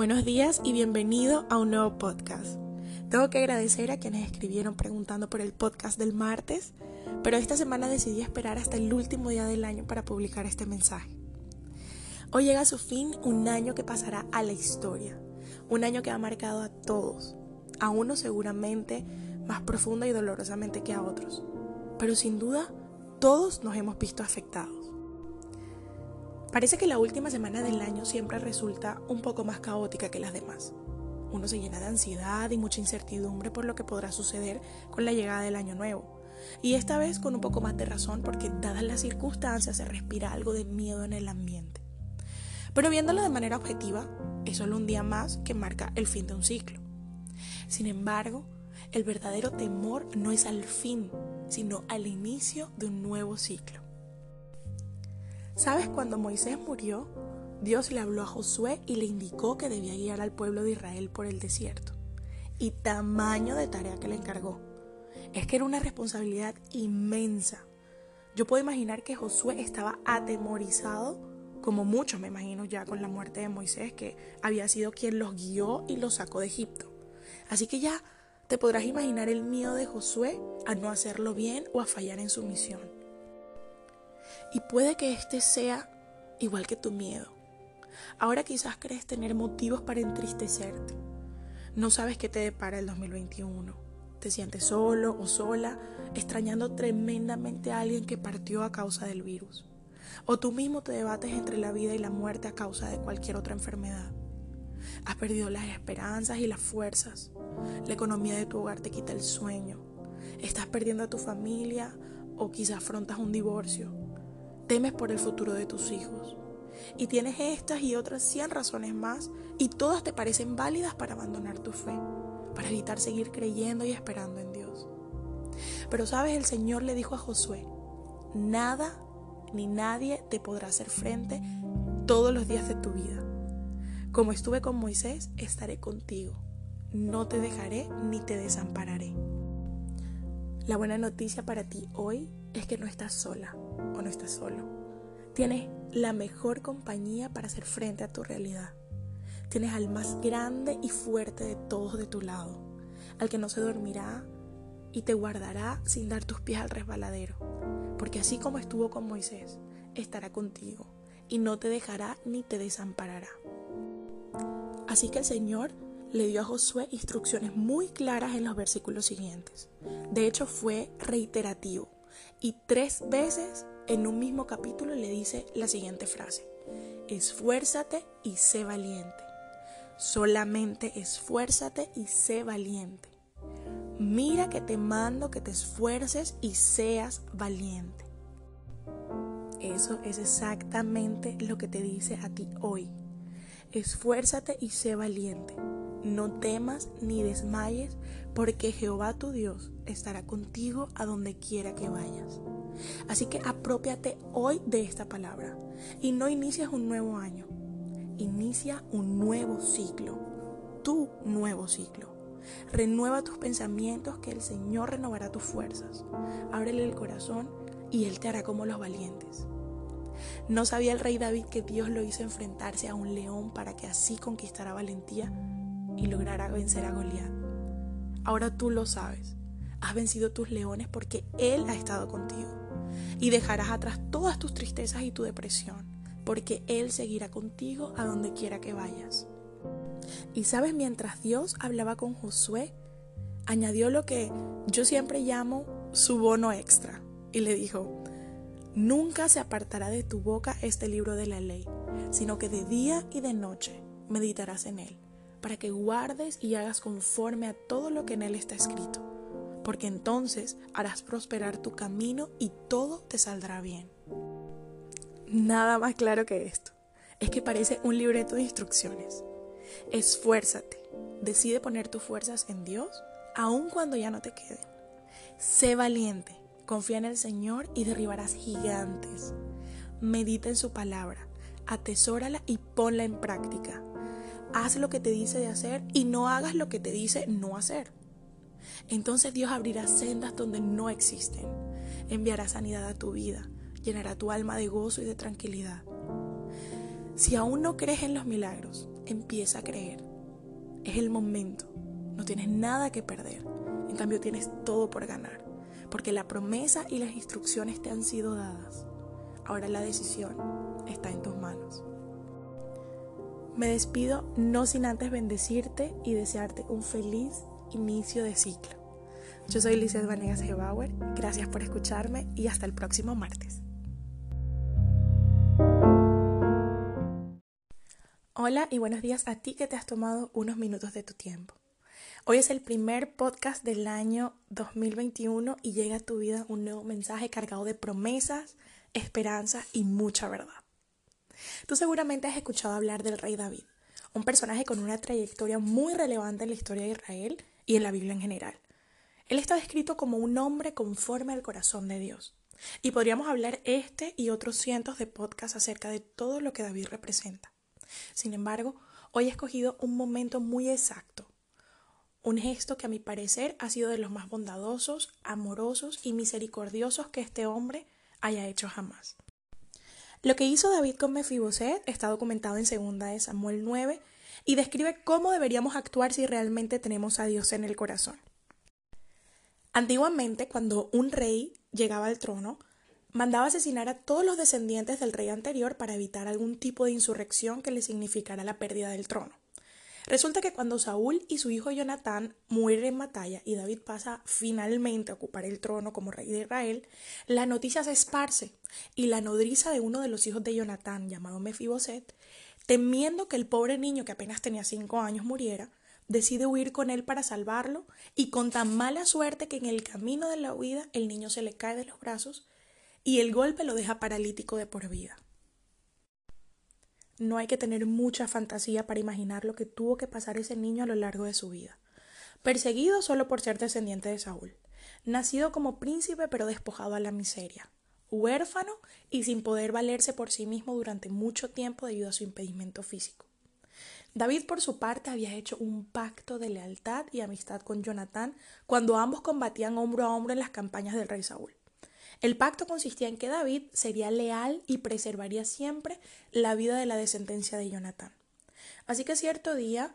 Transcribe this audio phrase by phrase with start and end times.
[0.00, 2.58] Buenos días y bienvenido a un nuevo podcast.
[3.10, 6.72] Tengo que agradecer a quienes escribieron preguntando por el podcast del martes,
[7.22, 11.10] pero esta semana decidí esperar hasta el último día del año para publicar este mensaje.
[12.32, 15.20] Hoy llega a su fin un año que pasará a la historia,
[15.68, 17.36] un año que ha marcado a todos,
[17.78, 19.04] a unos seguramente
[19.46, 21.44] más profunda y dolorosamente que a otros,
[21.98, 22.72] pero sin duda
[23.18, 24.79] todos nos hemos visto afectados.
[26.52, 30.32] Parece que la última semana del año siempre resulta un poco más caótica que las
[30.32, 30.72] demás.
[31.30, 35.12] Uno se llena de ansiedad y mucha incertidumbre por lo que podrá suceder con la
[35.12, 36.20] llegada del año nuevo.
[36.60, 40.32] Y esta vez con un poco más de razón porque dadas las circunstancias se respira
[40.32, 41.82] algo de miedo en el ambiente.
[42.74, 44.08] Pero viéndolo de manera objetiva,
[44.44, 46.80] es solo un día más que marca el fin de un ciclo.
[47.68, 48.44] Sin embargo,
[48.90, 51.12] el verdadero temor no es al fin,
[51.48, 53.89] sino al inicio de un nuevo ciclo.
[55.60, 57.06] ¿Sabes cuando Moisés murió?
[57.60, 61.10] Dios le habló a Josué y le indicó que debía guiar al pueblo de Israel
[61.10, 61.92] por el desierto.
[62.58, 64.58] Y tamaño de tarea que le encargó.
[65.34, 67.66] Es que era una responsabilidad inmensa.
[68.34, 71.20] Yo puedo imaginar que Josué estaba atemorizado,
[71.60, 75.34] como muchos me imagino ya con la muerte de Moisés, que había sido quien los
[75.34, 76.90] guió y los sacó de Egipto.
[77.50, 78.02] Así que ya
[78.48, 82.30] te podrás imaginar el miedo de Josué a no hacerlo bien o a fallar en
[82.30, 82.99] su misión.
[84.52, 85.88] Y puede que este sea
[86.40, 87.26] igual que tu miedo.
[88.18, 90.94] Ahora quizás crees tener motivos para entristecerte.
[91.76, 93.76] No sabes qué te depara el 2021.
[94.18, 95.78] Te sientes solo o sola,
[96.14, 99.66] extrañando tremendamente a alguien que partió a causa del virus.
[100.26, 103.36] O tú mismo te debates entre la vida y la muerte a causa de cualquier
[103.36, 104.10] otra enfermedad.
[105.04, 107.30] Has perdido las esperanzas y las fuerzas.
[107.86, 109.78] La economía de tu hogar te quita el sueño.
[110.40, 111.96] Estás perdiendo a tu familia
[112.36, 113.99] o quizás afrontas un divorcio
[114.70, 116.36] temes por el futuro de tus hijos.
[116.96, 121.58] Y tienes estas y otras 100 razones más y todas te parecen válidas para abandonar
[121.58, 121.98] tu fe,
[122.54, 124.86] para evitar seguir creyendo y esperando en Dios.
[125.90, 127.66] Pero sabes, el Señor le dijo a Josué,
[128.32, 128.96] nada
[129.52, 131.42] ni nadie te podrá hacer frente
[132.06, 133.24] todos los días de tu vida.
[134.12, 136.44] Como estuve con Moisés, estaré contigo.
[136.92, 139.16] No te dejaré ni te desampararé.
[140.68, 143.56] La buena noticia para ti hoy es que no estás sola
[143.96, 144.64] o no estás solo.
[145.34, 148.74] Tienes la mejor compañía para hacer frente a tu realidad.
[149.48, 152.60] Tienes al más grande y fuerte de todos de tu lado,
[153.18, 154.24] al que no se dormirá
[154.92, 157.36] y te guardará sin dar tus pies al resbaladero,
[157.98, 159.58] porque así como estuvo con Moisés,
[159.94, 160.86] estará contigo
[161.28, 163.28] y no te dejará ni te desamparará.
[164.88, 165.72] Así que el Señor
[166.12, 169.68] le dio a Josué instrucciones muy claras en los versículos siguientes.
[170.10, 171.88] De hecho, fue reiterativo
[172.40, 176.48] y tres veces en un mismo capítulo le dice la siguiente frase.
[177.08, 179.24] Esfuérzate y sé valiente.
[179.96, 183.08] Solamente esfuérzate y sé valiente.
[183.98, 188.04] Mira que te mando que te esfuerces y seas valiente.
[189.60, 192.88] Eso es exactamente lo que te dice a ti hoy.
[193.72, 195.54] Esfuérzate y sé valiente.
[196.02, 197.96] No temas ni desmayes,
[198.34, 202.40] porque Jehová tu Dios estará contigo a donde quiera que vayas.
[203.08, 205.58] Así que apropiate hoy de esta palabra
[206.00, 207.46] y no inicias un nuevo año,
[208.16, 210.18] inicia un nuevo ciclo,
[210.82, 212.08] tu nuevo ciclo.
[212.72, 216.04] Renueva tus pensamientos que el Señor renovará tus fuerzas.
[216.52, 217.50] Ábrele el corazón
[217.90, 219.46] y Él te hará como los valientes.
[220.48, 223.86] ¿No sabía el rey David que Dios lo hizo enfrentarse a un león para que
[223.86, 225.32] así conquistara valentía
[226.00, 227.30] y logrará vencer a Goliat.
[228.24, 229.36] Ahora tú lo sabes.
[229.80, 232.48] Has vencido tus leones porque Él ha estado contigo.
[233.18, 235.86] Y dejarás atrás todas tus tristezas y tu depresión,
[236.24, 239.26] porque Él seguirá contigo a donde quiera que vayas.
[240.34, 242.72] Y sabes, mientras Dios hablaba con Josué,
[243.46, 244.32] añadió lo que
[244.66, 247.02] yo siempre llamo su bono extra.
[247.32, 248.04] Y le dijo,
[248.74, 251.66] nunca se apartará de tu boca este libro de la ley,
[252.10, 255.09] sino que de día y de noche meditarás en él
[255.40, 259.00] para que guardes y hagas conforme a todo lo que en él está escrito,
[259.64, 263.90] porque entonces harás prosperar tu camino y todo te saldrá bien.
[265.26, 266.72] Nada más claro que esto.
[267.20, 269.22] Es que parece un libreto de instrucciones.
[269.92, 270.82] Esfuérzate,
[271.20, 273.02] decide poner tus fuerzas en Dios,
[273.36, 274.58] aun cuando ya no te queden.
[275.38, 276.34] Sé valiente,
[276.66, 279.34] confía en el Señor y derribarás gigantes.
[280.00, 281.28] Medita en su palabra,
[281.66, 283.82] atesórala y ponla en práctica
[284.54, 287.56] haz lo que te dice de hacer y no hagas lo que te dice no
[287.56, 287.92] hacer.
[288.88, 291.46] Entonces Dios abrirá sendas donde no existen,
[292.08, 293.48] enviará sanidad a tu vida,
[293.82, 295.82] llenará tu alma de gozo y de tranquilidad.
[297.14, 300.02] Si aún no crees en los milagros, empieza a creer.
[300.84, 301.66] Es el momento.
[302.16, 303.44] No tienes nada que perder.
[303.88, 305.44] En cambio tienes todo por ganar.
[305.90, 308.86] Porque la promesa y las instrucciones te han sido dadas.
[309.44, 310.36] Ahora la decisión
[310.88, 311.82] está en tus manos.
[313.60, 317.42] Me despido no sin antes bendecirte y desearte un feliz
[317.72, 318.70] inicio de ciclo.
[319.50, 323.60] Yo soy Lizeth Vanegas Gebauer, gracias por escucharme y hasta el próximo martes.
[328.32, 331.52] Hola y buenos días a ti que te has tomado unos minutos de tu tiempo.
[332.24, 336.82] Hoy es el primer podcast del año 2021 y llega a tu vida un nuevo
[336.82, 338.56] mensaje cargado de promesas,
[338.94, 340.69] esperanza y mucha verdad.
[341.66, 343.64] Tú seguramente has escuchado hablar del rey David,
[344.12, 347.90] un personaje con una trayectoria muy relevante en la historia de Israel y en la
[347.90, 348.58] Biblia en general.
[349.28, 352.34] Él está descrito como un hombre conforme al corazón de Dios.
[352.82, 356.88] Y podríamos hablar este y otros cientos de podcasts acerca de todo lo que David
[356.88, 357.52] representa.
[358.12, 358.74] Sin embargo,
[359.12, 361.26] hoy he escogido un momento muy exacto,
[362.22, 367.06] un gesto que a mi parecer ha sido de los más bondadosos, amorosos y misericordiosos
[367.08, 367.86] que este hombre
[368.20, 369.16] haya hecho jamás.
[370.22, 374.00] Lo que hizo David con Mefiboset está documentado en 2 de Samuel 9
[374.44, 378.20] y describe cómo deberíamos actuar si realmente tenemos a Dios en el corazón.
[379.72, 382.58] Antiguamente, cuando un rey llegaba al trono,
[383.12, 387.62] mandaba asesinar a todos los descendientes del rey anterior para evitar algún tipo de insurrección
[387.62, 389.39] que le significara la pérdida del trono.
[390.10, 395.12] Resulta que cuando Saúl y su hijo Jonatán mueren en batalla y David pasa finalmente
[395.12, 396.88] a ocupar el trono como rey de Israel,
[397.28, 398.50] la noticia se esparce
[398.96, 402.12] y la nodriza de uno de los hijos de Jonatán, llamado Mefiboset,
[402.66, 405.70] temiendo que el pobre niño que apenas tenía cinco años muriera,
[406.08, 407.86] decide huir con él para salvarlo
[408.16, 411.42] y con tan mala suerte que en el camino de la huida el niño se
[411.42, 412.48] le cae de los brazos
[413.04, 415.16] y el golpe lo deja paralítico de por vida.
[417.20, 420.84] No hay que tener mucha fantasía para imaginar lo que tuvo que pasar ese niño
[420.84, 421.78] a lo largo de su vida.
[422.42, 424.56] Perseguido solo por ser descendiente de Saúl,
[425.04, 427.70] nacido como príncipe pero despojado a la miseria,
[428.10, 428.72] huérfano
[429.10, 433.26] y sin poder valerse por sí mismo durante mucho tiempo debido a su impedimento físico.
[434.14, 438.34] David, por su parte, había hecho un pacto de lealtad y amistad con Jonatán
[438.64, 441.52] cuando ambos combatían hombro a hombro en las campañas del rey Saúl.
[442.20, 445.98] El pacto consistía en que David sería leal y preservaría siempre
[446.32, 448.12] la vida de la descendencia de Jonatán.
[448.86, 449.94] Así que cierto día,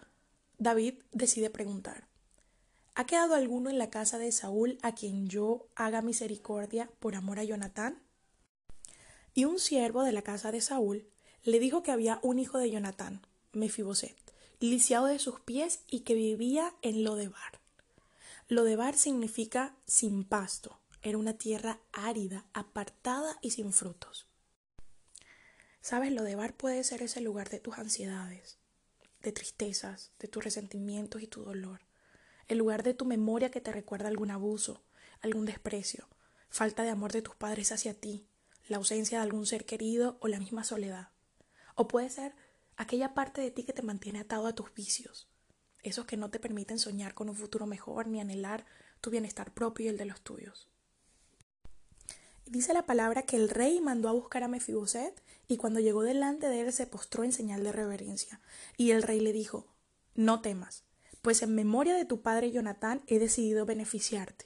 [0.57, 2.07] David decide preguntar,
[2.97, 7.39] ¿Ha quedado alguno en la casa de Saúl a quien yo haga misericordia por amor
[7.39, 8.01] a Jonatán?
[9.33, 11.05] Y un siervo de la casa de Saúl
[11.43, 14.15] le dijo que había un hijo de Jonatán, Mefiboset,
[14.61, 17.59] lisiado de sus pies y que vivía en Lodebar.
[18.47, 20.79] Lodebar significa sin pasto,
[21.09, 24.27] era una tierra árida, apartada y sin frutos.
[25.79, 28.57] Sabes, Lodebar puede ser ese lugar de tus ansiedades,
[29.21, 31.81] de tristezas, de tus resentimientos y tu dolor,
[32.47, 34.83] el lugar de tu memoria que te recuerda algún abuso,
[35.21, 36.09] algún desprecio,
[36.49, 38.25] falta de amor de tus padres hacia ti,
[38.67, 41.09] la ausencia de algún ser querido o la misma soledad.
[41.75, 42.33] O puede ser
[42.77, 45.29] aquella parte de ti que te mantiene atado a tus vicios,
[45.83, 48.65] esos que no te permiten soñar con un futuro mejor ni anhelar
[49.01, 50.71] tu bienestar propio y el de los tuyos.
[52.45, 56.47] Dice la palabra que el rey mandó a buscar a Mefiboset y cuando llegó delante
[56.47, 58.39] de él se postró en señal de reverencia.
[58.77, 59.65] Y el rey le dijo,
[60.13, 60.83] no temas,
[61.23, 64.45] pues en memoria de tu padre Jonatán he decidido beneficiarte.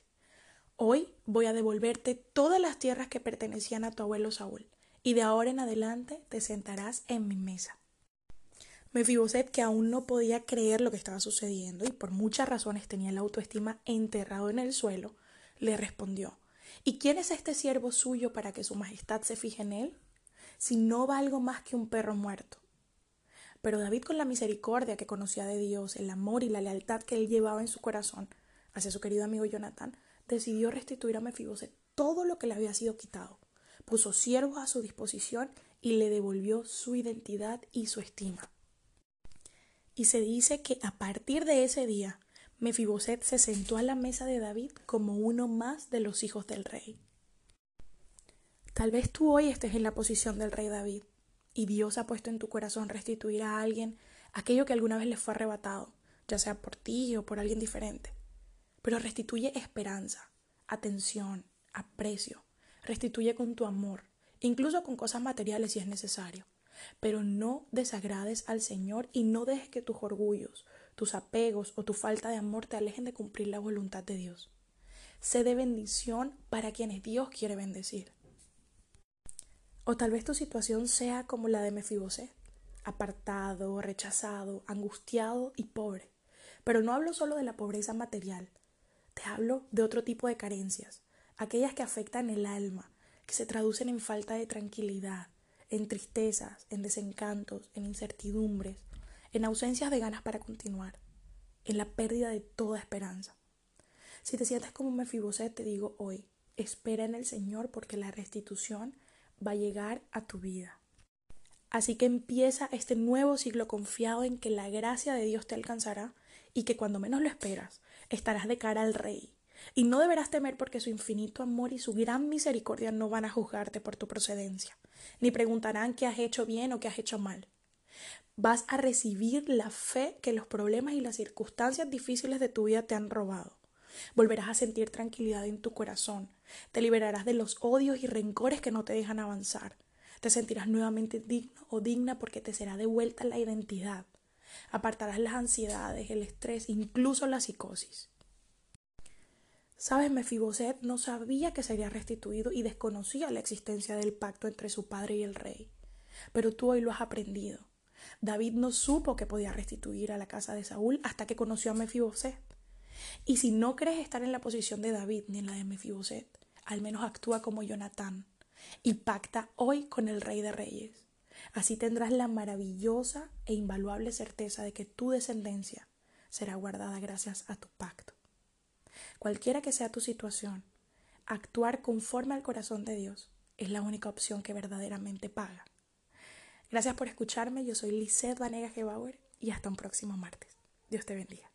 [0.77, 4.69] Hoy voy a devolverte todas las tierras que pertenecían a tu abuelo Saúl,
[5.03, 7.79] y de ahora en adelante te sentarás en mi mesa.
[8.93, 13.11] Mefiboset, que aún no podía creer lo que estaba sucediendo y por muchas razones tenía
[13.11, 15.15] la autoestima enterrado en el suelo,
[15.59, 16.39] le respondió
[16.83, 19.97] ¿Y quién es este siervo suyo para que su majestad se fije en él?
[20.57, 22.57] Si no va algo más que un perro muerto.
[23.61, 27.15] Pero David, con la misericordia que conocía de Dios, el amor y la lealtad que
[27.15, 28.29] él llevaba en su corazón
[28.73, 29.97] hacia su querido amigo Jonatán,
[30.27, 33.39] decidió restituir a Mefiboset todo lo que le había sido quitado.
[33.83, 38.49] Puso siervos a su disposición y le devolvió su identidad y su estima.
[39.95, 42.19] Y se dice que a partir de ese día,
[42.59, 46.65] Mefiboset se sentó a la mesa de David como uno más de los hijos del
[46.65, 46.99] rey.
[48.73, 51.03] Tal vez tú hoy estés en la posición del rey David
[51.53, 53.97] y Dios ha puesto en tu corazón restituir a alguien
[54.33, 55.93] aquello que alguna vez le fue arrebatado,
[56.27, 58.13] ya sea por ti o por alguien diferente.
[58.81, 60.31] Pero restituye esperanza,
[60.67, 62.43] atención, aprecio,
[62.83, 64.03] restituye con tu amor,
[64.41, 66.45] incluso con cosas materiales si es necesario.
[66.99, 70.65] Pero no desagrades al Señor y no dejes que tus orgullos,
[70.99, 74.51] tus apegos o tu falta de amor te alejen de cumplir la voluntad de Dios.
[75.21, 78.11] Sé de bendición para quienes Dios quiere bendecir.
[79.85, 82.29] O tal vez tu situación sea como la de Mefiboset,
[82.83, 86.11] apartado, rechazado, angustiado y pobre.
[86.65, 88.49] Pero no hablo solo de la pobreza material,
[89.13, 91.01] te hablo de otro tipo de carencias,
[91.37, 92.91] aquellas que afectan el alma,
[93.25, 95.29] que se traducen en falta de tranquilidad,
[95.69, 98.75] en tristezas, en desencantos, en incertidumbres,
[99.31, 100.99] en ausencias de ganas para continuar,
[101.65, 103.35] en la pérdida de toda esperanza.
[104.23, 106.25] Si te sientes como Mefiboset, te digo hoy,
[106.57, 108.95] espera en el Señor porque la restitución
[109.45, 110.79] va a llegar a tu vida.
[111.69, 116.13] Así que empieza este nuevo siglo confiado en que la gracia de Dios te alcanzará
[116.53, 119.31] y que cuando menos lo esperas, estarás de cara al Rey.
[119.75, 123.29] Y no deberás temer porque su infinito amor y su gran misericordia no van a
[123.29, 124.77] juzgarte por tu procedencia,
[125.19, 127.47] ni preguntarán qué has hecho bien o qué has hecho mal.
[128.41, 132.83] Vas a recibir la fe que los problemas y las circunstancias difíciles de tu vida
[132.83, 133.57] te han robado.
[134.15, 136.29] Volverás a sentir tranquilidad en tu corazón.
[136.71, 139.75] Te liberarás de los odios y rencores que no te dejan avanzar.
[140.21, 144.05] Te sentirás nuevamente digno o digna porque te será devuelta la identidad.
[144.71, 148.09] Apartarás las ansiedades, el estrés, incluso la psicosis.
[149.75, 154.87] Sabes, Mefiboset no sabía que sería restituido y desconocía la existencia del pacto entre su
[154.87, 155.69] padre y el rey.
[156.31, 157.68] Pero tú hoy lo has aprendido.
[158.21, 161.75] David no supo que podía restituir a la casa de Saúl hasta que conoció a
[161.75, 162.37] Mefiboset.
[163.25, 166.27] Y si no crees estar en la posición de David ni en la de Mefiboset,
[166.65, 168.25] al menos actúa como Jonatán
[168.83, 170.91] y pacta hoy con el Rey de Reyes.
[171.53, 175.87] Así tendrás la maravillosa e invaluable certeza de que tu descendencia
[176.29, 178.13] será guardada gracias a tu pacto.
[179.17, 180.63] Cualquiera que sea tu situación,
[181.25, 185.65] actuar conforme al corazón de Dios es la única opción que verdaderamente paga.
[186.71, 190.57] Gracias por escucharme, yo soy Lisette Vanega Gebauer y hasta un próximo martes.
[190.89, 191.48] Dios te bendiga.